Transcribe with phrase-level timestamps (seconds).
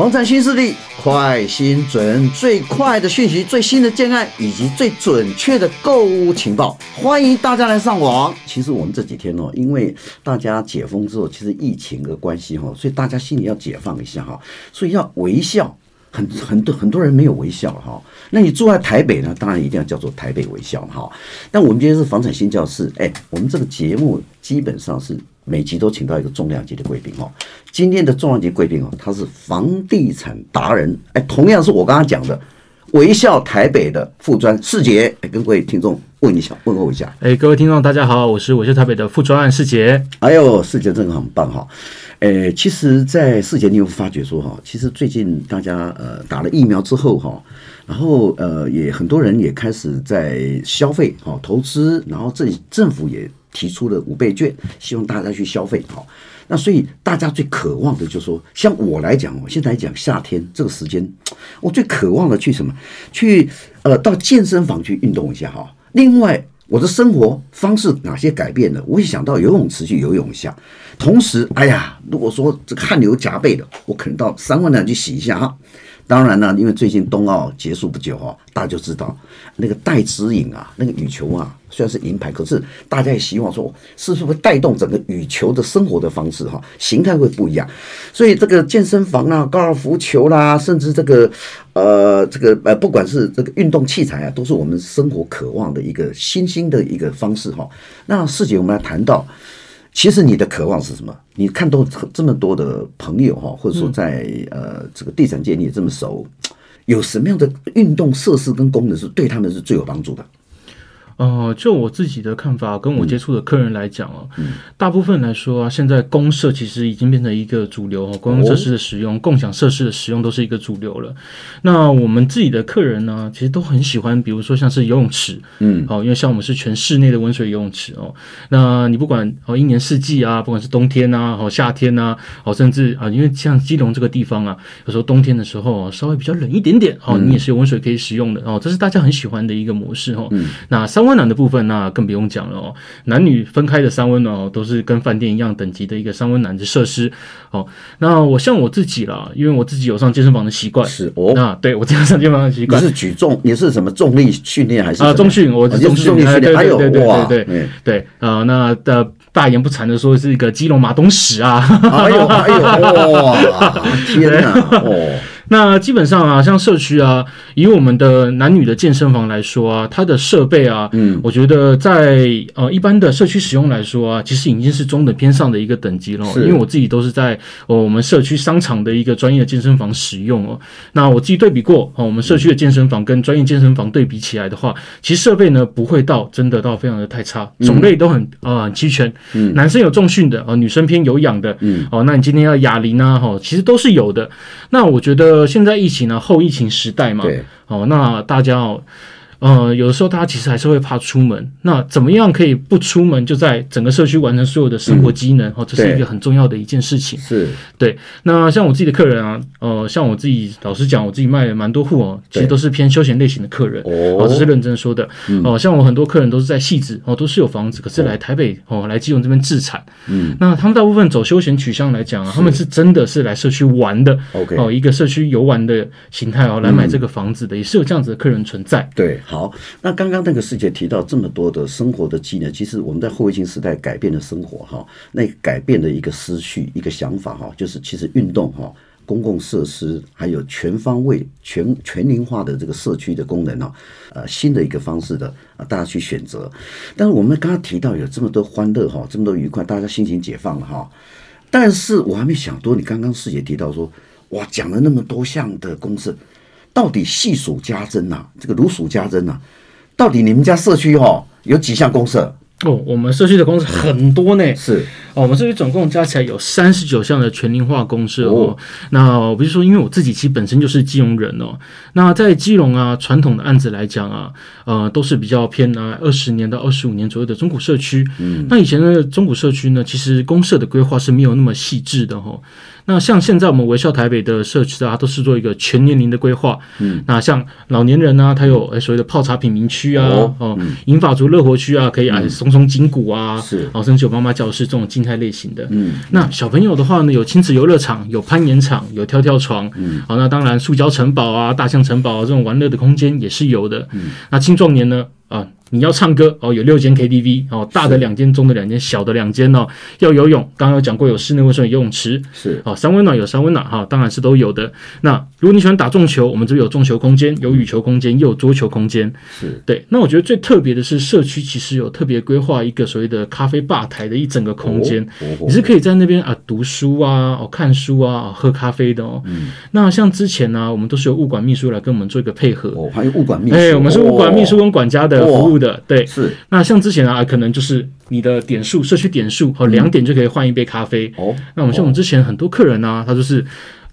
[0.00, 8.34] 房产新势力，快、新、准，最快的讯息，最新的建案，以及最准确的购物情报，欢迎大家来上网。
[8.46, 14.40] 其实我们这几天哦，因为大家解封之后，其实疫情的关系哈，所以大家心里要解放一下哈，
[14.72, 15.76] 所以要微笑。
[16.12, 19.32] 很很多很多人没有微笑哈，那你住在台北呢？
[19.38, 21.08] 当然一定要叫做台北微笑哈。
[21.52, 25.16] 但我们今天是房产新教室，哎，我们这个节目基本上是
[25.50, 27.28] 每集都请到一个重量级的贵宾哦。
[27.72, 32.38] 今天的重量级贵宾哦，他是房地产达人，哎，同样是我刚刚讲的
[32.92, 37.12] 微笑台北的副专世杰，哎，跟各位听众问一下，问候一下。
[37.20, 40.00] 哎，各位听众大家好，我是微笑台北的副专案士杰。
[40.20, 41.66] 哎呦，世杰真的很棒哈。
[42.20, 47.42] 哎，其实，在世杰，你有发觉说哈，其实最近大家呃打了疫苗之后哈，
[47.86, 56.04] 然后呃也很多人也开始在消费哈投资，然后政政府也提出了五倍券，希望大家去消费哈。
[56.48, 61.06] 那所以大家最渴望的就是说，像我来讲，我现在讲夏天这个时间，
[61.60, 62.74] 我最渴望的去什么？
[63.12, 63.48] 去
[63.82, 65.74] 呃到健身房去运动一下哈。
[65.92, 66.44] 另外。
[66.70, 68.80] 我的生活方式哪些改变了？
[68.86, 70.56] 我会想到游泳池去游泳一下，
[71.00, 75.52] 同时，哎呀，如果说这个汗流浃背的，我可能到三温暖去洗一下哈。
[76.10, 79.16] 当然呢，因为最近冬奥结束不久哈，大家就知道
[79.54, 87.64] 那个戴资颖啊，那个羽球啊，虽然是银牌，可是大家也希望说，是不是会带动整个羽球的生活的方式哈，形态会不一样。
[88.12, 91.30] 所以这个健身房啦、高尔夫球啦，甚至这个
[91.74, 97.68] 呃这个呃，不管是这个运动器材啊，都是我们生活渴望的一个新兴的一个方式哈。
[98.06, 99.24] 那士杰，我们来谈到。
[99.92, 101.14] 其实你的渴望是什么？
[101.34, 106.26] 你看到这么多的朋友哈，或者说在呃这个地产界你也这么熟，
[106.86, 110.24] 有什么样的运动设施跟功能是对他们是最有帮助的？
[111.20, 114.26] 呃，就我自己的看法，跟我接触的客人来讲哦，
[114.78, 121.14] 大部分来说啊，现在公社其实已经变成一个主流哦，公共设施的使用、哦、共享设施的使用都是一个主流了。
[121.60, 128.14] 那我们自己的客人呢，其实都很喜欢，比如说像是游泳池，嗯，好，因为像我们是全室内的温水游泳池哦，
[128.48, 134.56] 那你不管哦一年四季啊，不管是冬天啊，哦夏天啊，哦甚至啊，因为像基隆这个地方啊，
[134.86, 140.26] 有时候冬天的时候稍微比较冷一点点，好，你也是有温水可以使用的哦，这是大家很喜欢的一个模式哦。
[140.30, 142.72] 嗯，那三温暖的部分，那更不用讲了哦。
[143.04, 147.10] 男女分开的三温暖哦，都是跟饭店一样等级的一个三温暖的设施
[147.50, 147.66] 哦。
[147.98, 151.32] 那我像我自己啦，因为我自己有上健身房的习惯，是哦。
[151.34, 155.12] 那对我这样上健身房的习惯，你是举重，你是什么重力训练还是啊？
[155.12, 158.44] 重训，我是重训训练，还有对对对对对啊。
[158.44, 161.58] 那的大言不惭的说，是一个基隆马东石啊。
[161.82, 163.36] 哎呦哎呦哇！
[164.06, 165.18] 天哪哦。
[165.52, 167.24] 那基本上啊，像社区啊，
[167.54, 176.24] 以我们的男女的健身房来说啊，它的设备啊，嗯，我觉得在呃一般的社区使用来说啊，其实已经是中等偏上的一个等级了。
[176.26, 180.56] 是因为我自己都是在呃我们社区商场的一个专业的健身房使用哦。
[180.92, 184.72] 那我自己对比过哦，我们社区的健身房跟专业健身房对比起来的话，
[185.02, 189.12] 其实设备呢不会到真的到非常的太差，种类都很啊、呃、齐全。
[189.34, 191.56] 嗯，男生有重训的哦，女生偏有氧的。
[191.58, 194.30] 嗯，哦，那你今天要哑铃啊，哈，其实都是有的。
[194.70, 195.39] 那我觉得。
[195.46, 198.82] 现在疫情呢，后疫情时代嘛，对，哦，那大家哦。
[199.40, 205.50] 呃，有的时候大家其实还是会怕出门，那怎么样可以不出门就在整个社区完成所有的生活机能？
[205.52, 207.18] 哦、嗯，这是一个很重要的一件事情。
[207.18, 207.96] 是，对。
[208.24, 213.82] 那像我自己的客人啊，呃，像我自己老实讲，我自己卖了蛮多户哦，其实都是偏休闲类型的客人。
[213.84, 215.08] 哦，这是认真说的。
[215.42, 219.82] 哦、像我很多客人都是在细致哦，都是有房子，可是来台北哦，来基隆这边置产。
[220.08, 224.18] 嗯，那他们大部分走休闲取向来讲啊，他们是真的是来社区玩的。
[224.32, 228.86] OK，哦，一个社区游玩的形态哦，来买这个房子的，嗯、也是有这样子的客人存在。
[228.94, 229.18] 对。
[229.30, 238.72] 好，那刚刚那个士杰提到这么多的生活的技能，其实我们在后疫情时代改变了生活哈，那改变了一个思绪、一个想法哈，就是其实运动哈、
[239.06, 243.72] 公共设施还有全方位、全全龄化的这个社区的功能呢，
[244.14, 246.50] 呃，新的一个方式的啊，大家去选择。
[246.96, 250.90] 但是我们刚刚提到有这么多欢乐哈，这么多愉快，大家心情解放了哈。
[251.52, 253.88] 但是我还没想多，你刚刚师姐提到说，
[254.30, 256.12] 哇，讲了那么多项的公式。
[256.72, 259.40] 到底系数加增呐、这个如数加增呐、
[259.96, 262.34] 到底你们家社区哈有几项公社？
[262.64, 264.54] 哦，我们社区的公司很多呢。
[264.54, 264.84] 是
[265.14, 268.56] 哦，我们社区总共加起来有三十九项的全龄化公社哦。
[268.90, 271.58] 那比如说，因为我自己其实本身就是基隆人哦。
[271.94, 274.30] 那在基隆啊，传统的案子来讲啊，
[274.66, 278.06] 呃，都是比较偏啊二十年到二十五年左右的中古社区。
[278.20, 282.40] 嗯，那以前的中古社区呢，其实公社的规划是没有那么细致的哈、哦。
[282.84, 286.58] 那像现在我们微笑台北的社区啊，都是做一个全年龄的规划。
[286.78, 290.06] 嗯，那像老年人呢、啊，他有所谓的泡茶品民区啊，
[290.38, 295.66] 哦，银发、嗯、族乐活区啊，可以哎松松松筋骨啊，是，然后甚至有妈妈教室这种静态类型的。
[295.70, 299.70] 嗯，那小朋友的话呢，有亲子游乐场，有攀岩场，有跳跳床。
[299.76, 303.86] 嗯，好，那当然塑胶城堡啊、大象城堡啊这种玩乐的空间也是有的。
[303.92, 305.06] 嗯，那青壮年呢？
[305.30, 305.48] 啊。
[305.72, 309.64] 你要唱歌哦，有六间 KTV 哦，大的两间，中的两间，小的两间哦。
[310.00, 314.72] 要游泳，刚刚有讲过有室内温水游泳池，是哦，三温暖有三温暖哈，当然是都有的。
[315.02, 319.86] 那如果你喜欢打撞球，我们这边有撞球空间，有羽球空间，又有桌球空间，是对。
[319.90, 329.22] 那我觉得最特别的是社区其实有特别规划一个所谓的咖啡吧台的一整个空间，哦哦哦、你是可以在那边啊读书啊，哦看书啊，喝咖啡的哦。
[329.26, 336.32] 嗯、那像之前呢、啊，我们都是由物管秘书来跟我们做一个配合，哦，还有物管秘书，哎，我们是物管秘书跟管家的服务的，哦、对，是。
[336.48, 341.12] 那像之前啊，可能就是你的点数，社区点数，和，两点就可以换一杯咖啡。
[341.16, 343.44] 哦，那我们像我们之前很多客人呢、啊，他就是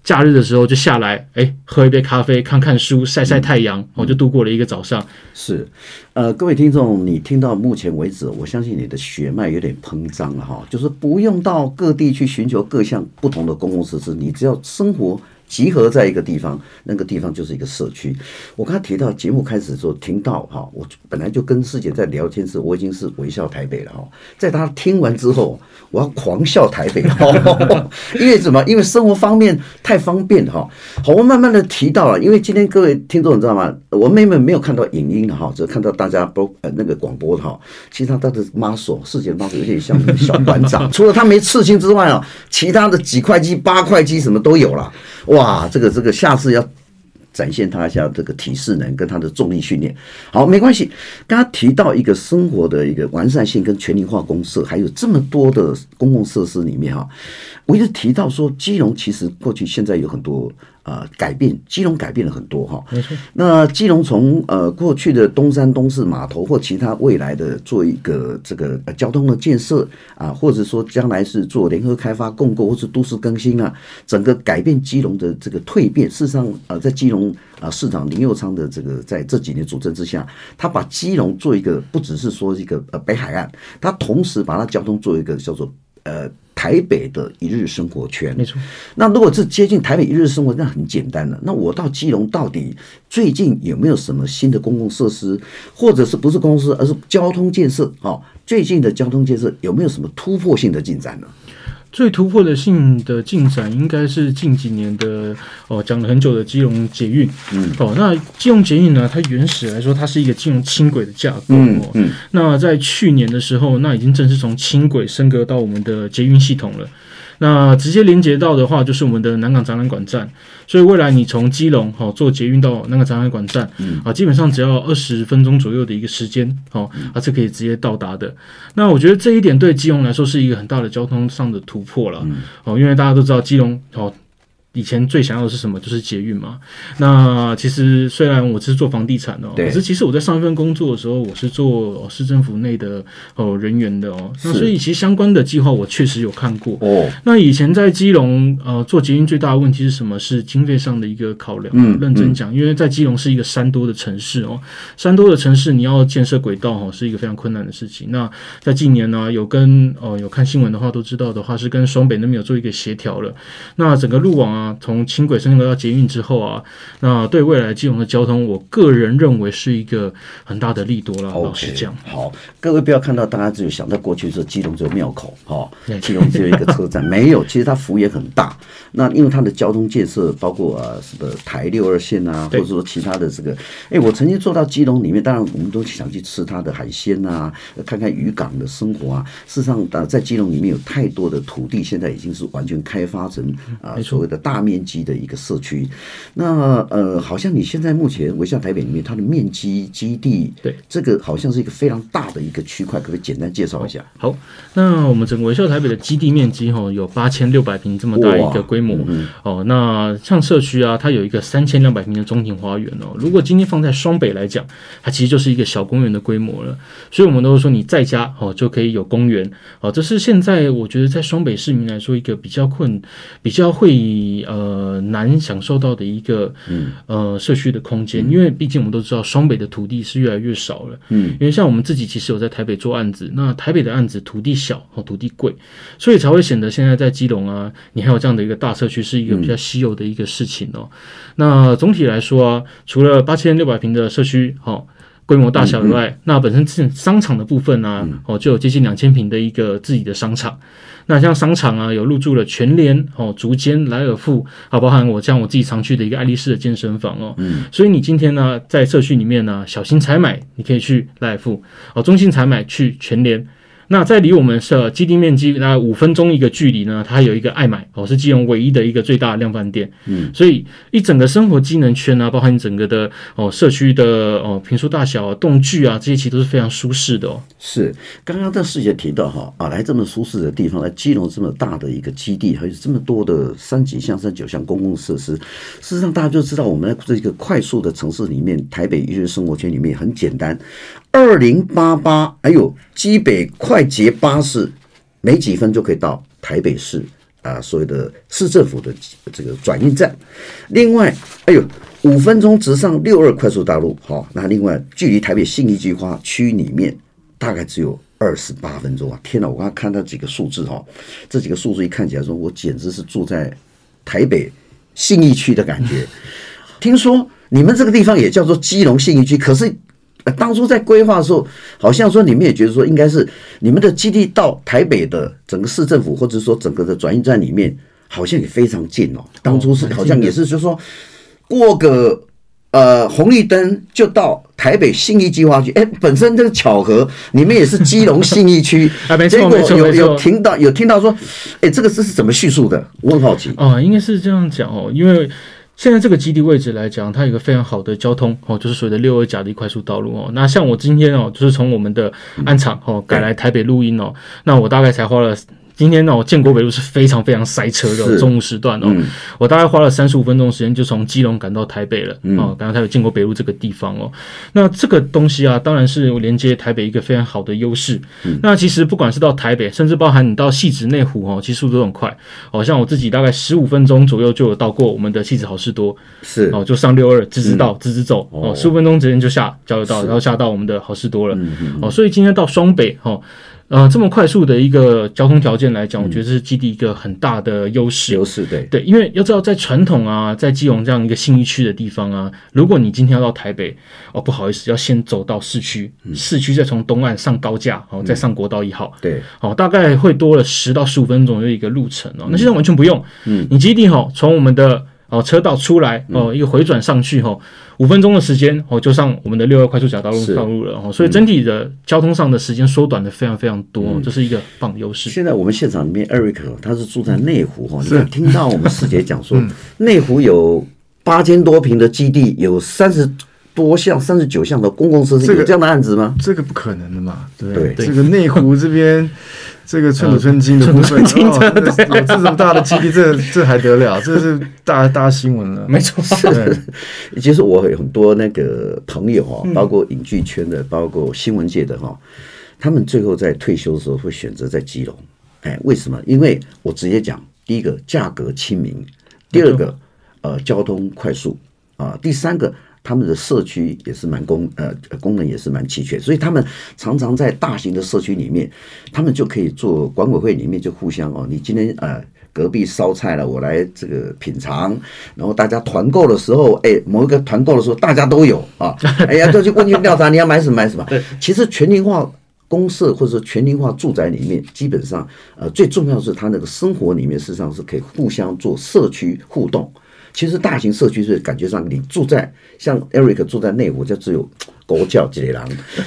[0.02, 5.04] 假日的时候就下来，哎，喝一杯咖啡，看看书，晒晒太阳，我、嗯、就度过了一个早上。
[5.34, 5.66] 是，
[6.14, 15.20] 呃，各位听众，你听到目前为止，我相信你的血脉有点膨胀了哈，就是不用到各地去寻求各项不同的公共设施，你只要生活。
[15.48, 18.14] 集合在一个地方，那个地方就是一个社区。
[18.54, 24.06] 我刚才提到节目开始的时候，听到哈，我本来就跟师姐在聊天时，我已经是微笑台北了哈。
[24.36, 25.58] 在他听完之后，
[25.90, 27.26] 我要狂笑台北哈，
[28.20, 28.62] 因为什么？
[28.66, 30.68] 因为生活方面太方便哈。
[31.02, 33.74] 好，我慢慢的提到了，因为今天各位听众你知道吗？
[33.90, 37.58] 我妹妹没有看到影音的哈，只看到大家播呃那个广播的哈。
[37.90, 44.92] 其实他他的 muscle，师姐的 muscle 有点像小馆长，除了他没刺青之外啊，其他的几块肌、八块肌什么都有了。
[45.24, 46.68] 我哇，这个这个，下次要
[47.32, 49.94] 展现他一下这个体适能跟他的重力训练。
[50.32, 50.90] 好，没关系。
[51.28, 57.08] 刚刚提到一个生活的一个完善性跟全龄化公社，还有这么多的公共设施里面哈，
[57.66, 60.50] 我一直提到说，基隆其实过去现在有很多。
[60.88, 63.14] 呃，改变基隆改变了很多哈，没错。
[63.34, 73.70] 那基隆从呃过去的东山东势码头或其他未来的做一个这个交通的建设啊，或者说将来是做联合开发共构或是都市更新啊，
[74.06, 76.10] 整个改变基隆的这个蜕变。
[76.10, 80.26] 事实上，呃，在基隆啊市长林佑昌的这个在这几年主政之下，
[80.56, 85.70] 他把基隆做一个不只是说一个呃北海岸，他同时把它交通做一个叫做
[86.04, 86.30] 呃。
[86.58, 88.60] 台北的一日生活圈，没错。
[88.96, 91.38] 那如果是接近台北一日生活，那很简单了。
[91.44, 92.74] 那我到基隆到底
[93.08, 95.40] 最近有没有什么新的公共设施，
[95.72, 97.92] 或者是不是公司，而是交通建设？
[98.00, 101.28] 哦，最近的交通建设有没有什么突破性的进展呢？
[101.90, 105.34] 最突破的性的进展，应该是近几年的
[105.68, 107.28] 哦，讲了很久的基隆捷运。
[107.52, 111.42] 嗯，哦，那基隆捷运呢，它原始来说，它是一个基隆轻轨的架构。
[111.48, 112.10] 嗯嗯。
[112.32, 116.88] 那在去年的时候，那已经正式从轻轨升格到我们的捷运系统了。
[117.38, 120.28] 那直接连接到的话，就是我们的南港展览馆站。
[120.66, 128.34] 所以未来你从基隆好坐捷运到南港展览馆站，嗯啊，基本上只要二十分钟左右的一个时间，哦，它是可以直接到达的。
[128.74, 132.26] 那我觉得这一点对基隆来说是一个很大的交通上的突破了，
[132.64, 134.12] 哦，因为大家都知道基隆哦。
[134.74, 135.80] 以前最想要的是什么？
[135.80, 136.58] 就是捷运嘛。
[136.98, 143.04] 那其实虽然我是做房地产的，哦可是其实我在上一份工作的时候，我是做市政府内的
[143.34, 144.32] 哦人员的哦。
[144.44, 146.76] 那所以其实相关的计划我确实有看过。
[146.80, 147.10] 哦。
[147.24, 150.18] 那以前在基隆呃做捷运最大的问题是什么？
[150.18, 151.74] 是经费上的一个考量。
[151.76, 151.98] 嗯。
[152.00, 154.60] 认真讲，因为在基隆是一个山多的城市哦，
[154.96, 158.12] 山多的城市你要建设轨道哦是一个非常困难的事情。
[158.12, 158.30] 那
[158.60, 163.34] 在近年呢，有跟哦有看新闻的话都知道的话，是跟双北那边有做一个协调了。
[163.76, 164.57] 那整个路网啊。
[164.58, 166.62] 啊，从轻轨升级到捷运之后啊，
[167.00, 170.12] 那对未来基隆的交通，我个人认为是一个
[170.42, 171.30] 很大的利多了。
[171.30, 175.70] 老实讲，好，各位不要看到大家只有想到过去是基隆只有庙口，哈，
[176.02, 178.56] 基隆只有一个车站，没有，其实它幅也很大。
[178.90, 183.56] 那因为它的交通建设，包括啊什么台六二线啊，或者说其他的这个，
[183.90, 187.52] 哎，我曾经坐到基隆里面，当然我们都想去吃它的海鲜啊，
[187.86, 189.24] 看看渔港的生活啊。
[189.46, 194.38] 事实上，在基隆里面有太多的土地，现在已经是完全开发成啊所谓的。
[194.48, 195.86] 大面积的一个社区，
[196.32, 204.02] 那呃，好像你现在目前微笑台北里面，它的面积基地，对，这个好像是一个非常大的一个区块，可不可以简单介绍一下？
[204.16, 204.34] 好，
[204.72, 208.96] 那我们整个微笑台北的基地面积哈，有八千六百平这么大一个规模
[209.42, 209.62] 哦。
[209.66, 213.14] 那像社区啊，它有一个三千两百平的中庭花园哦。
[213.18, 214.64] 如果今天放在双北来讲，
[215.02, 216.74] 它其实就是一个小公园的规模了。
[217.10, 219.50] 所以，我们都说你在家哦就可以有公园
[219.80, 219.92] 哦。
[219.92, 223.02] 这是现在我觉得在双北市民来说一个比较困、
[223.42, 223.98] 比较会。
[224.44, 226.52] 呃，难享受到的一个
[227.06, 235.54] 呃社区的空间，因为毕竟我们都知道双北的土地是越来越少了，嗯，因为像我们自己其实有在台北做案子，那台北的案子土地小哦，土地贵，
[235.98, 240.88] 所以才会显得现在在基隆啊，你还有这样的一个大社区是一个比较稀有的一个事情哦。
[241.36, 244.86] 那总体来说啊，除了八千六百平的社区，好。
[245.28, 250.58] 规模大小以外，嗯嗯、那本身是商场的部分呢、啊，哦，就有接近两千平的一个自己的商场。
[251.08, 257.34] 那像商场啊，有入驻了全联、哦，竹间、莱尔富，啊，包含我像我自己常去的一个爱丽丝的健身房哦。
[257.38, 257.64] 嗯。
[257.72, 261.62] 所以你今天呢，在社区里面呢，小型采买你可以去莱尔富，
[261.94, 263.46] 哦，中型采买去全联。
[263.88, 269.90] 那在离我们是基地面积大概五分钟一个距离呢，它有一个爱买哦，是基隆唯一的一个最大的量贩店。
[270.06, 274.04] 嗯，所以一整个生活机能圈啊，包含整个的哦社区的
[274.40, 277.42] 哦坪数大小啊、动距啊，这些其实都是非常舒适的哦。
[277.58, 290.58] 是，刚刚在世杰提到哈啊，来这么舒适的地方，来基隆这么大的一个基地，还有这么多的三几项、三九项公共设施，事实上大家就知道，我们在这个快速的城市里面，台北一日生活圈里面很简单。
[291.10, 294.68] 二零八八，还有基北快捷巴士，
[295.20, 297.00] 没几分就可以到台北市
[297.42, 298.92] 啊，所谓的市政府的
[299.32, 300.12] 这个转运站。
[300.70, 301.14] 另外，
[301.44, 301.62] 哎呦，
[302.02, 306.92] 五分钟直上六二快速大路，好，那另外距离台北信义计划区里面
[307.38, 309.20] 大概只有二十八分钟啊！
[309.22, 310.84] 天哪，我刚看到几个数字哈，
[311.30, 313.56] 这几个数字一看起来说，我简直是住在
[314.04, 314.50] 台北
[314.96, 316.04] 信义区的感觉。
[316.80, 319.72] 听说你们这个地方也叫做基隆信义区，可是。
[320.30, 321.46] 当初在规划的时候，
[321.78, 323.28] 好像说你们也觉得说，应该是
[323.60, 327.76] 你们的基地到台北的整个市政府，或者说整个的转运站里面，
[328.08, 329.24] 好像也非常近哦。
[329.42, 330.78] 当初是好像也是，就是说
[331.48, 332.20] 过个
[332.72, 335.70] 呃红绿灯就到台北信义计划区。
[335.72, 341.14] 哎，本身这个巧合，你们也是基隆信义区 啊，没错，结果有有听到有听到说，
[341.60, 342.86] 哎，这个这是怎么叙述的？
[343.00, 345.28] 我很好奇啊，应该是这样讲哦，因为。
[345.78, 350.28] 现在这个基地位置来讲，它有一个非常好的交通哦，就是所谓的六二甲的快速道路哦。
[350.32, 352.12] 那像我今天哦，就是从我们的
[352.44, 355.36] 安场哦赶来台北录音哦，那我大概才花了。
[355.78, 359.06] 今天呢，我建国北路是非常非常塞车的中午时段哦，嗯、
[359.38, 364.10] 我大概花了三十五分钟时间就从基隆赶到台北了，嗯、哦，赶到台北建国北路这个地方哦。
[364.54, 367.94] 那这个东西啊，当然是连接台北一个非常好的优势。
[368.24, 372.16] 嗯、那其实不管是到台北，甚至包含你到汐止内湖哦，其实速度都很快。
[372.50, 376.50] 哦，像我自己大概十五分钟左右就有到过我们的汐止好事多，是。
[376.52, 378.28] 哦，就上六二直直到直直走。
[378.32, 381.38] 哦，十五分钟直接就下交流道，然后下到我们的好事多了。
[381.80, 383.22] 哦，所以今天到双北哦。
[383.68, 388.14] 呃，这么快速的一个交通条件来讲，我觉得是基地一个很大的优势。
[388.14, 393.76] 优势对对，因为要知道，在传统啊，在基隆这样一个信义区的地方啊，如果你今天要到台北，
[394.12, 402.28] 哦，不好意思，要先走到市区，嗯、市区再从东岸上高架，哦，再上国道一号，对，哦，大概会多了十到十五分钟的一个路程哦。
[402.30, 404.86] 那现在完全不用，嗯，你基地哈，从我们的。
[405.08, 407.36] 哦，车道出来哦，一个回转上去哈，
[407.78, 415.08] 五分钟的时间哦，就上我们的六二快速甲道路道路了哦，所以整体的交通上的时间缩短的非常非常多，这是一个棒优势。
[415.08, 419.42] 现在我们现场里面，Eric 他是住在内湖哈，你看听到我们师姐讲说，
[419.78, 420.66] 内湖有
[421.02, 423.10] 八千多平的基地，有三十
[423.54, 426.14] 多项、三十九项的公共设施，有这样的案子吗？
[426.20, 429.08] 这个不可能的嘛，对，这个内湖这边。
[429.70, 434.00] 这个寸土寸金的部分，哦，有这么大的基地，这这还得了？
[434.00, 435.66] 这是大大新闻了。
[435.68, 436.58] 没错， 是。
[437.20, 441.94] 其实我有很多那个朋友啊，包括影剧圈的，包括新闻界的哈，
[442.58, 444.96] 他们最后在退休的时候会选择在基隆。
[445.42, 446.00] 哎，为什么？
[446.06, 448.74] 因为我直接讲，第一个价格亲民，
[449.30, 449.78] 第二个
[450.22, 451.36] 呃交通快速
[451.76, 452.50] 啊，第三个。
[452.88, 456.42] 他们的社区也是蛮功呃功能也是蛮齐全，所以他们
[456.74, 458.50] 常常在大型的社区里面，
[458.90, 462.02] 他们就可以做管委会里面就互相哦，你今天呃
[462.32, 464.74] 隔壁烧菜了，我来这个品尝，
[465.14, 468.74] 然后大家团购的时候，哎，某一个团购的时候大家都有啊，
[469.06, 470.86] 哎呀， 就去问卷调查，你要买什么买什么。
[471.20, 472.10] 其实全龄化
[472.48, 479.70] 公社或者说全龄化住宅里面，基本上呃最重要的是它那个生活里面事实上是可以互相做社区互动。
[480.18, 484.28] 其实大型社区是感觉上，你住在像 Eric 住在内湖，就只有。
[484.68, 485.42] 国教之类的，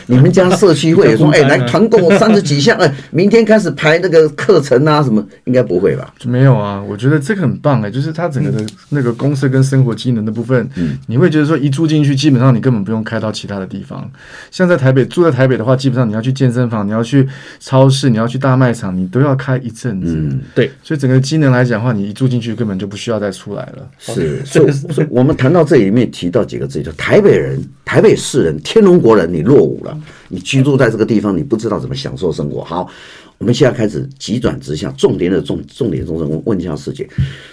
[0.07, 5.23] 你们家社区会有说， 哎、欸，来团购三十几项， 哎，明天开始排那个课程啊，什么？
[5.43, 6.11] 应该不会吧？
[6.25, 14.09] 没有啊，我觉得这个很棒哎、欸，就是它整个的那个公司跟生活机能的部分，嗯，你会觉得说一住进去，基本上你根本不用开到其他的地方。
[14.49, 17.27] 像在台北住在台北的话，基本上你要去健身房，你要去
[17.59, 20.15] 超市，你要去大卖场，你都要开一阵子。
[20.15, 23.87] 嗯，对，所以整个机能来讲的话，你一住进去根本就不需要再出来了。
[23.99, 27.61] 是，所以所以我们谈到这里面提到几个字，就台北人、
[27.91, 28.57] 台北市人。
[28.61, 29.97] 天龙国人，你落伍了。
[30.31, 32.63] 你居住在这个地方，你不知道怎么享受生活。
[32.63, 32.89] 好。
[33.37, 37.09] 我们现在开始急转直下，重点的重重点中问问一下师姐，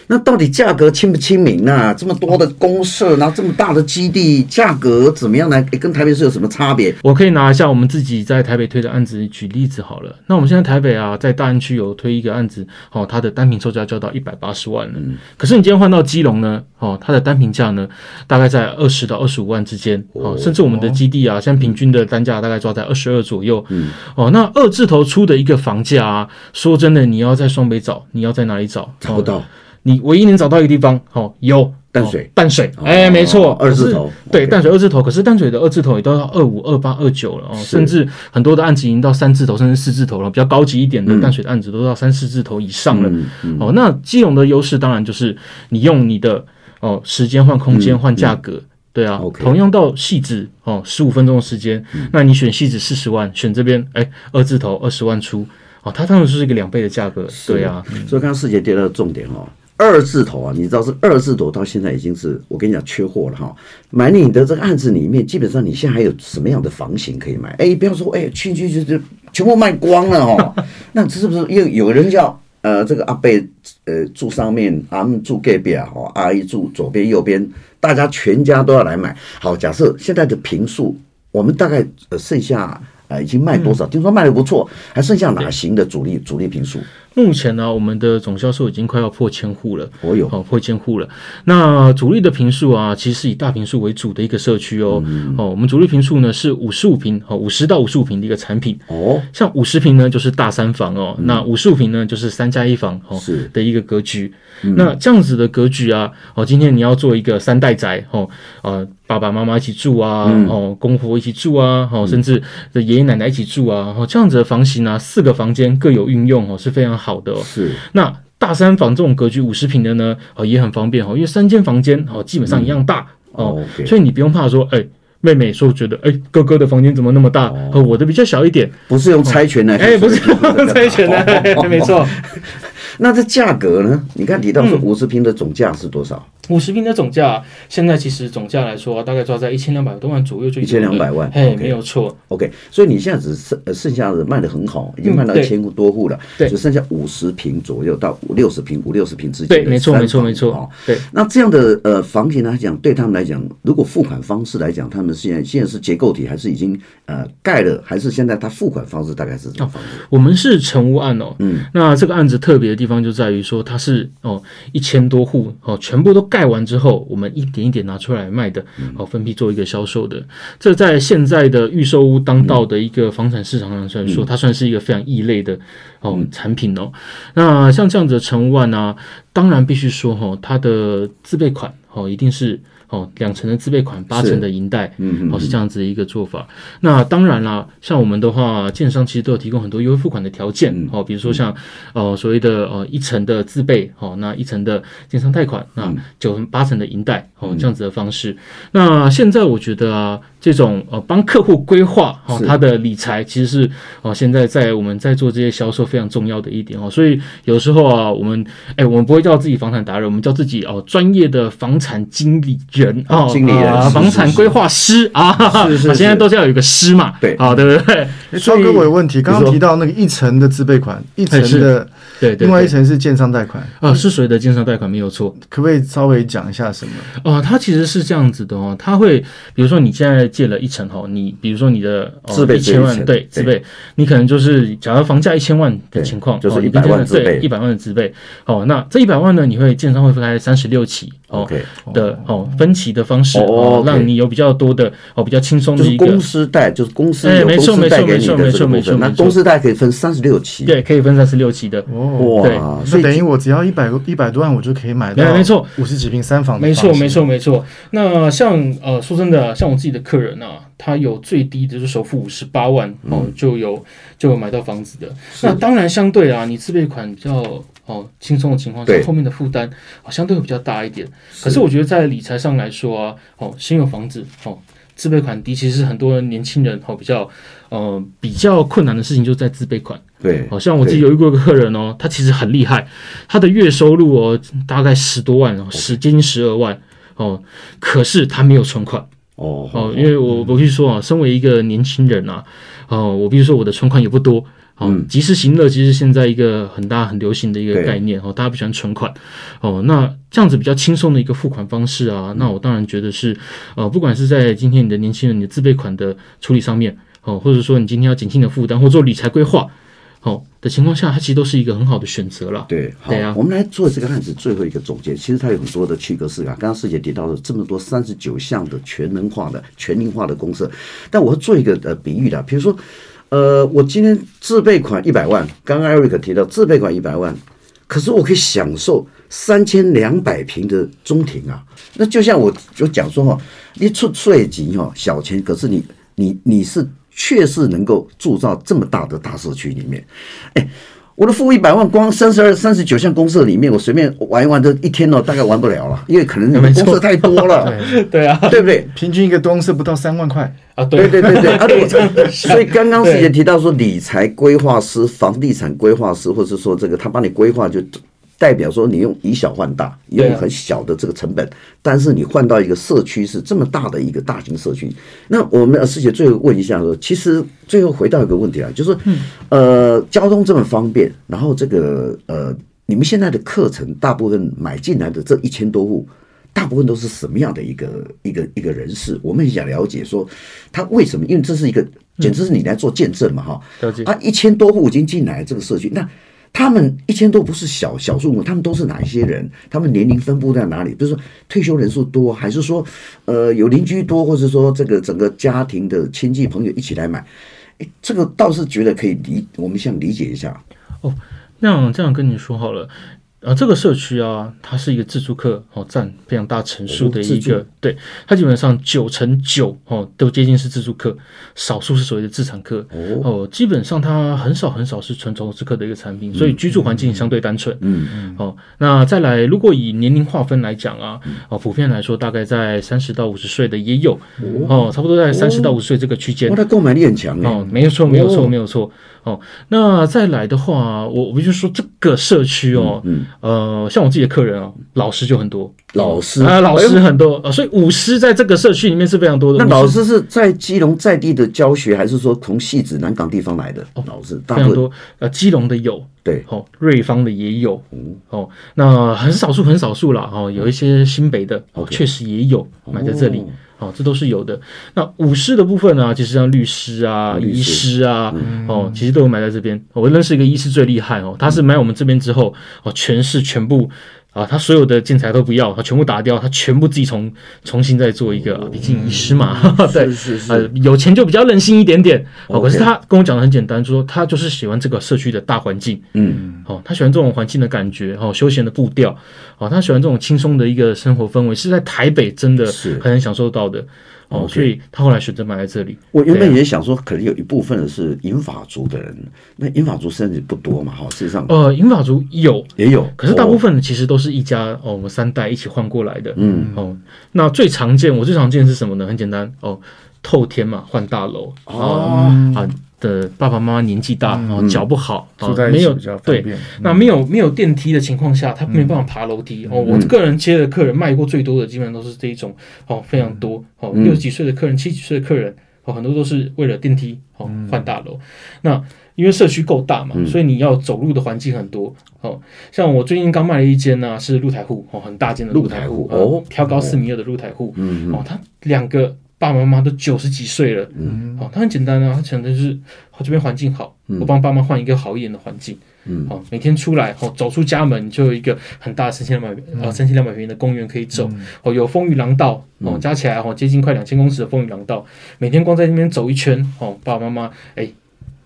[0.06, 1.94] 那到底价格亲不亲民呢？
[1.94, 5.62] 这么多的公社，然后这么大的基地，价格怎么样呢？
[5.80, 6.94] 跟台北市有什么差别？
[7.02, 10.14] 我可以拿一下我们自己在台北推的案子举例子好了。
[10.26, 14.92] 那我们现在台北啊，在大安区有推一个案子，哦，它的单品售价就要到一百八十万了。
[14.96, 15.16] 嗯。
[15.38, 17.88] 可是你今天换到基隆呢，哦，它的单品价呢，
[18.26, 20.04] 大概在二十到二十五万之间。
[20.12, 20.36] 哦。
[20.36, 23.64] 甚至我们的基地啊，现在平均的单价大概抓在二十二左右。
[23.70, 23.88] 嗯。
[24.14, 25.78] 哦，那二字头出的一个房。
[25.78, 28.92] 价啊，说真的，你要在双北找，你要在哪里找？
[29.00, 29.36] 找不到。
[29.36, 29.42] 哦、
[29.84, 35.02] 你唯一能找到一个地方，哦，有淡水，淡水，哎、没错，二字头，对，淡水二字头。
[35.02, 40.28] 可是淡水的二字头也都要二五、二八、二九了哦，甚至很多的案子已经到三字头，甚至四字头了。
[40.28, 43.10] 比较高级一点的淡水的案子都到三四字头以上了。
[43.58, 45.34] 哦，那基隆的优势当然就是
[45.70, 46.44] 你用你的
[46.80, 48.60] 哦时间换空间换价格。
[48.92, 49.42] 对啊，Okay.
[49.42, 55.46] 同样到汐止哦，十五分钟的时间，嗯、那你选汐止四十万，选这边哎二字头二十万出
[55.82, 57.28] 哦，它当然是一个两倍的价格。
[57.28, 63.54] 是对啊，嗯、所以刚刚师姐提到的重点哦，二字头啊，你知道是二字头到现在已经是我跟你讲缺货了哈。
[63.90, 67.50] 买你的这个案子里面，基本上你现在还有什么样的房型可以买？
[67.58, 69.00] 哎，不要说哎，去去去去
[69.32, 70.54] 全部卖光了哦。
[70.92, 73.48] 那这是不是又有人叫呃这个阿贝
[73.86, 77.48] 呃住上面，阿姆住隔壁啊，阿姨住左边右边？
[77.80, 79.16] 大家全家都要来买。
[79.40, 80.94] 好，假设现在的平数，
[81.30, 82.78] 我们大概呃剩下
[83.08, 83.86] 呃已经卖多少？
[83.86, 86.78] 听说卖的不错，还剩下哪型的主力主力平数？
[87.14, 89.90] 目前呢，我们的总销售已经快要破千户了。
[90.02, 91.08] 哦哟，哦，破千户了。
[91.44, 95.02] 那主力的平数啊，其实是以大平数为主的一个社区哦。
[95.04, 98.78] 嗯、哦，我们主力平数呢是五十五平，哦，五十到五十五平的一个产品。
[98.86, 104.32] 哦，像五十平呢就是大三房哦，嗯、那五十五平呢就是三加一房哦是的一个格局。
[104.62, 108.28] 嗯、那这样子的格局啊，哦，今天你要做一个三代宅哦，
[108.62, 112.40] 呃，爸爸妈妈一起住啊，嗯、哦，公婆一起住啊，哦，甚至
[112.74, 117.08] 的爷爷奶奶一起住啊，哦，这样子的房型啊，四个房间各有运用哦，是非常好。
[117.08, 123.86] 好的，是那大三房这种格局五十平的呢，哦也很方便哦，因为三间房间哦基本上一样大、嗯、哦，okay.
[123.86, 124.84] 所以你不用怕说，哎，
[125.22, 132.06] 妹妹说觉得，哎，哥哥的房间怎么那么大，和、哦、我的比较小一点，不是用猜拳来，哎，不是用猜拳来， 没错。
[132.98, 134.04] 那这价格呢？
[134.12, 136.22] 你看提到说五十平的总价是多少？
[136.48, 142.16] 五十平的总价，现在其实总价来说，大概抓在一千两百多万左右，就一千两百万，哎，没有错。
[142.28, 149.48] OK，所以你现在只剩剩下的卖的很好，已经卖到一千多户了，对，只剩下五十平左右到五六十平、五六十平之间。
[149.48, 150.68] 对，没错，没错，没错。
[150.86, 159.88] 对，那这样的呃房型来讲，对他们来讲，如果付款方式来讲，他们现在现在是结构体还是已经呃盖了，还是现在他付款方式大概是什么方式？
[160.08, 163.58] 我们是成屋案哦，嗯，那这个案子特别的地方就在于说。
[163.68, 168.64] 它是哦一千多户哦，全部都盖完之后，我们一点一点拿出来卖的，
[168.96, 170.22] 哦分批做一个销售的。
[170.58, 175.58] 这在现在的预售屋当道的一个房产市场上来说，它算是一个非常异类的
[176.00, 176.92] 哦产品哦。
[177.34, 178.94] 那像这样子的成屋案呢，
[179.32, 182.60] 当然必须说哈，它的自备款哦一定是。
[182.90, 186.48] 哦，两成的自备款，八成的银贷，嗯，哦，是这样子的一个做法。
[186.80, 191.54] 那当然啦，像我们的话，建商其实都有提供很多优惠付款的条件，哦，比如说像
[191.92, 198.34] 呃所谓的呃一成的自备，哦，那一成的建商贷款，那九成八成的银贷，哦，这样子的方式。
[198.72, 200.18] 那现在我觉得啊。
[200.40, 203.70] 这种呃帮客户规划哦，他的理财其实是
[204.02, 208.44] 哦现在在我们在做这些销售非常重要的一点哦，所以有时候啊，我们
[208.76, 218.06] 哎我们不会叫自己房产达人，我们叫自己哦专业的房产经理人哦，经理人，房产规划师啊，是是， 现在都是要有一个师嘛，对，好，对不对？
[218.38, 221.86] 超哥，我有问题，刚刚提到那个一层的自备款，一层的。
[222.20, 223.66] 对对，另外一层是建商贷款。
[223.80, 224.90] 啊，是谁的建商贷款？
[224.90, 225.34] 没有错？
[225.48, 226.92] 可不可以稍微讲一下什么？
[227.24, 229.20] 哦，它其实是这样子的哦，它会
[229.54, 233.62] 比如说你现在借了一层哦，你比如说你的自备一千万，对，自备，
[233.96, 238.12] 你可能就是假如房价一千万的情况，就是一百万自备，一百万的自备。
[238.46, 241.46] 哦，那这一百万呢，你会建商会分开三十六期哦
[241.92, 252.42] 的哦分期的方式哦，让你有比较多的哦比较轻松的一个公司贷，就是公司哎，没错没错没错没错没错，那公司贷可以分三十六期，对，可以分三十六期的哦。
[252.42, 255.34] 哇，那等于我只要一百一百多万，我就可以买到。
[255.34, 256.58] 没错，五十几平三房。
[256.60, 257.64] 没错，没错，没错。
[257.90, 263.82] 那像呃，说真的，像我自己的客人啊，他有最低的就是首付五十八万哦，就有
[264.16, 265.08] 就有买到房子的。
[265.42, 269.68] 那当然，相对啊，你自备款比较哦轻松的情况下，后面的负担
[270.04, 271.04] 哦相对会比较大一点。
[271.42, 274.56] 可是我觉得在理财上来说啊，哦，先有房子哦。
[274.94, 277.30] 自备款低，其实很多年轻人哦比较
[277.68, 279.96] 呃比较困难的事情就在自备款。
[280.20, 282.84] 对，好像我自己有遇过一个客人哦，他其实很厉害，
[283.28, 286.76] 他的月收入哦大概十多万哦，十接近十二万
[287.14, 287.40] 哦，
[287.78, 289.00] 可是他没有存款
[289.36, 292.42] 哦哦，因为我我必须说啊，身为一个年轻人啊，
[292.88, 294.44] 哦，我必须说我的存款也不多。
[294.78, 299.12] 哦，及时行乐其实现在一个很大很流行的一个概念哦，大家不喜欢存款
[299.60, 303.36] 哦，那这样子比较轻松的一个付款方式啊，那我当然觉得是
[303.74, 309.66] 呃，不管是在今天你的年轻人你的自备款的处理上面哦，或者说你今天要减轻的负担或做理财规划
[310.22, 312.64] 哦的情况下，它其实都是一个很好的选择了。
[312.68, 320.70] 对，好，对啊，我们来做这个案子最后一个总结，其实它有很多的区隔式啊，刚刚师姐提到了这么多三十九项的全能化的全龄化的公设，
[321.10, 322.78] 但我要做一个呃比喻的，比如说。
[323.30, 327.36] 呃，我今天自备款一百万，刚刚 Eric 提到自备款一百万，
[327.86, 331.62] 可是我可以享受三千两百平的中庭啊。
[331.94, 333.38] 那就像我就讲说哈，
[333.74, 340.04] 你出税金哈小钱，可是你你你是确实能够铸造这么大的大社区里面，
[340.54, 340.68] 哎。
[341.18, 347.74] 我的负一百万，光三十二、三十九项公社里面，我随便玩一玩，都一天哦，大概玩不了了，因为可能公社太多了。
[347.90, 348.88] 对，对啊，对不对？
[348.94, 350.84] 平均一个公社不到三万块啊。
[350.84, 352.30] 对对对对 啊对啊！
[352.30, 357.80] 所以刚刚师姐提到说，理财规划师、房地产规划师，或者说这个他帮你规划就。
[358.38, 361.50] 代表说你用以小换大，用很小的这个成本，啊、
[361.82, 364.88] 但是你换到一个社区是这么大的一个大型社区。
[365.26, 368.96] 那我们师姐最后问一下说，其实最后回到一个问题啊，就是
[369.48, 376.06] 呃，交通这么方便，然后这个呃，你们现在的课程大部分买进来的这一千多户，
[376.52, 379.18] 大部分都是什么样的一个一个一个人士？
[379.20, 380.24] 我们很想了解说
[380.70, 381.26] 他为什么？
[381.26, 381.84] 因为这是一个
[382.20, 384.04] 简直是你来做见证嘛，哈、嗯。
[384.04, 386.08] 啊，一千多户已经进来这个社区，那。
[386.52, 389.48] 他们一千多不是小小数目，他们都是哪一些人？
[389.70, 390.94] 他们年龄分布在哪里？
[390.94, 392.84] 比如说退休人数多，还是说
[393.26, 397.24] 呃有邻居多，或者说这个整个家庭的亲戚朋友一起来买？
[397.78, 400.60] 诶，这个倒是觉得可以理，我们想理解一下。
[401.00, 401.14] 哦，
[401.60, 402.88] 那这样跟你说好了。
[403.40, 407.96] 啊，这个社区啊，它是一个自助客哦，占非常大成数的一个，对，
[408.26, 411.16] 它基本上九成九哦都接近是自助客，
[411.54, 412.84] 少数是所谓的自产客
[413.22, 417.76] 哦，基本上它很少很少是纯投资客的一个产品，所以居住环境相对单纯。
[417.80, 418.34] 嗯嗯。
[418.38, 424.18] 哦，那再来，如果以年龄划分来讲啊，哦，普遍来说大概在三十到五十岁的也有
[424.68, 426.50] 哦，差不多在三十到五十岁这个区间。
[426.50, 428.90] 哦，它购买力很强哦，没有错，没有错，没有错。
[429.28, 436.42] 哦，那再来的话，我我就说这个社区哦，嗯，呃，像我自己的客人啊，老师就很多，老师。
[436.42, 439.58] 啊，老师很多，呃，所以舞狮在这个社区里面是非常多的。
[439.58, 443.84] 那老师是在基隆在地的教学，还是说从戏子南港地方来的？
[443.94, 453.40] 哦，老师非常多，呃，基隆的有，对，哦，瑞芳的也有，嗯哦，那很少数很少数了，哦，有一些新北的，哦，确实也有买在这里。
[453.40, 453.44] 哦，
[453.96, 454.60] 这都是有的。
[454.94, 459.80] 那武士的部分呢、啊，其实像律师啊、医师啊，嗯、哦，其实都有买在这边。
[459.92, 463.90] 我认识一个医师最厉害哦，他是买我们这边之后，哦，全市全部。
[464.32, 467.32] 啊，他所有的建材都不要，他全部打掉，他全部自己重
[467.64, 472.24] 重新再做一个，毕竟遗失嘛，嗯、 对，是是是、呃，有钱就比较任性一点点。
[472.46, 479.16] 哦，可是他跟我讲的很简单，就说他就是喜欢这个社区的大环境，嗯，哦，他喜欢这种环境的感觉，哦，休闲的步调，
[479.56, 482.66] 哦，他喜欢这种轻松的一个生活氛围，是在台北真的
[483.00, 483.84] 很能享受到的。
[484.28, 485.96] 哦所以他后来选择买在这里。
[486.10, 489.16] 我原本也想说，可能有一部分的是银法族的人，
[489.56, 496.96] 那银法族甚至不多嘛，哈，事实上，呃，银法族有也有，可是大部分其实都是一家哦，我们三代一起换过来的，嗯，哦，
[497.32, 499.06] 那最常见，我最常见的是什么呢？
[499.06, 499.78] 很简单，哦，
[500.22, 502.68] 透天嘛，换大楼，哦，啊。
[503.00, 506.44] 的爸爸妈妈年纪大，然后脚不好，啊，没有对，
[506.80, 509.66] 那没有没有电梯的情况下，他没办法爬楼梯。
[509.66, 512.54] 哦，我个人接的客人卖过最多的，基本上都是这一种，
[512.86, 518.18] 哦，非常多，哦，六十几岁的客人，七十几岁的客人，哦，很多都是为了电梯，哦，换大楼。
[518.62, 518.82] 那
[519.14, 521.94] 因为社区够大嘛，所以你要走路的环境很多。
[522.20, 522.40] 哦，
[522.72, 527.72] 像我最近刚卖了一间呢，是露台户，哦，很大间的露台户，哦，挑高四米二的露台户，
[528.12, 529.16] 哦，它两个。
[529.38, 532.76] 爸爸妈妈都九十几岁了，嗯，好，他很简单啊，他想的就是，
[533.16, 541.30] 我这边环境好，我帮爸妈换一个好一点的环境，嗯，好，每天出来，哦，走出家门就有一个很大的三千两百，呃，三千两百平的公园可以走，
[541.62, 545.06] 哦，有风雨廊道，哦，加起来哦，接近快两千公尺的风雨廊道，
[545.38, 547.88] 每天光在那边走一圈，哦，爸爸妈妈，哎，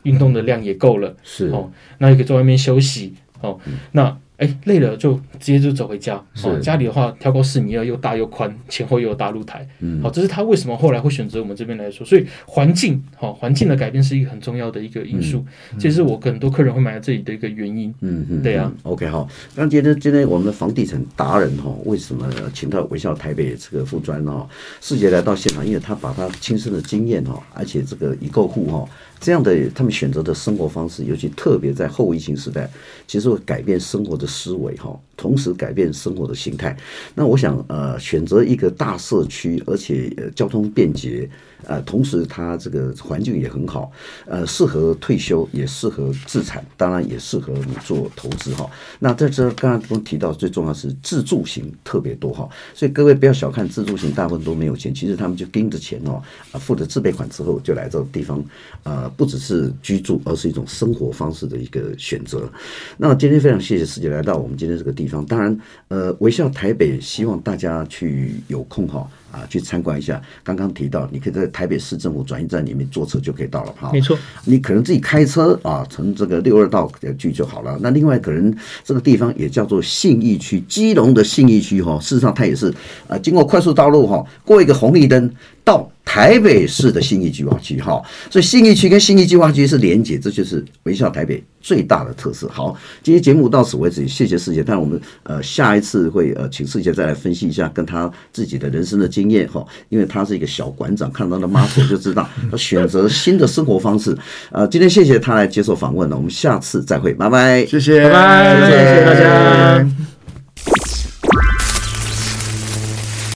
[0.03, 3.59] 运动的量也够了，是，哦，那也可以在外面休息，哦，
[3.93, 4.15] 那。
[4.43, 6.21] 哎，累了就直接就走回家。
[6.43, 9.65] 哦，家里的话，挑高四米二，又大又宽，前后又有大露台。
[9.79, 12.05] 嗯，好，这是他为什么后来会选择我们这边来说。
[12.05, 15.45] 所以环境，好，环境的改变是一个很重要的一个因素。
[15.79, 17.95] 这是我很多客人会买在这里的一个原因。
[18.01, 18.73] 嗯嗯，对啊。
[18.83, 19.29] OK，好。
[19.55, 24.45] 那今天今天我们的房地产达人哈，为什么请到微笑台北这个副专呢？
[24.81, 28.89] 师姐来到现场，因为他把他亲身的经验哈，而且这个已购户哈。
[29.23, 32.69] 这样的他们选择的生活方式，尤其特别在后疫情时代，
[33.07, 36.77] 其实会改变生活的思维哈，同时改变生活的形态。
[37.15, 41.31] 那我想呃，选择一个大社区，而且交通便捷。
[41.65, 43.93] 呃，同时它这个环境也很好，
[44.27, 48.69] 呃，适合退休，也适合自产，当然也适合你做投资哈。
[48.99, 58.45] 那在这刚刚都提到，最重要是自住型特别多哈，所以各位不要小看自住型，大部分都没有钱，其实他们就盯着钱哦，啊，付了自备款之后就来这个地方，
[58.83, 62.49] 呃，不只是居住，而是一种生活方式的一个选择。
[62.97, 69.09] 那今天非常谢谢师姐来到我们今天这个地方，当然，呃，微笑台北希望大家去有空哈。
[69.33, 70.21] 啊，去参观一下。
[70.45, 73.91] 刚刚提到，你可以在台北市政府转运站里面坐车就可以到了哈。
[73.91, 77.79] 没错，你可能自己开车啊，从这个六二道去就好了。
[77.81, 82.71] 那另外可能这个地方也叫做信义区，基隆的信义区哈，事实上它也是
[83.09, 85.31] 啊，经过快速道路哈，过一个红绿灯
[85.65, 85.91] 到。
[86.13, 92.47] 台北市的信义计划区，哈，所以信义区跟信义计划区是连结，这就是微笑台北最大的特色。
[92.53, 94.63] 好，今天节目到此为止，谢谢世杰。
[94.63, 104.15] 但我们呃下一次会呃请世杰再来分析一下跟他自己的人生的经验哈，因为他是一个小馆长，看到他的 muscle 就知道他选择新的生活方式。
[104.51, 110.12] 呃，今天谢谢他来接受访问了，我们下次再会，拜拜，谢谢，拜拜，谢谢大家。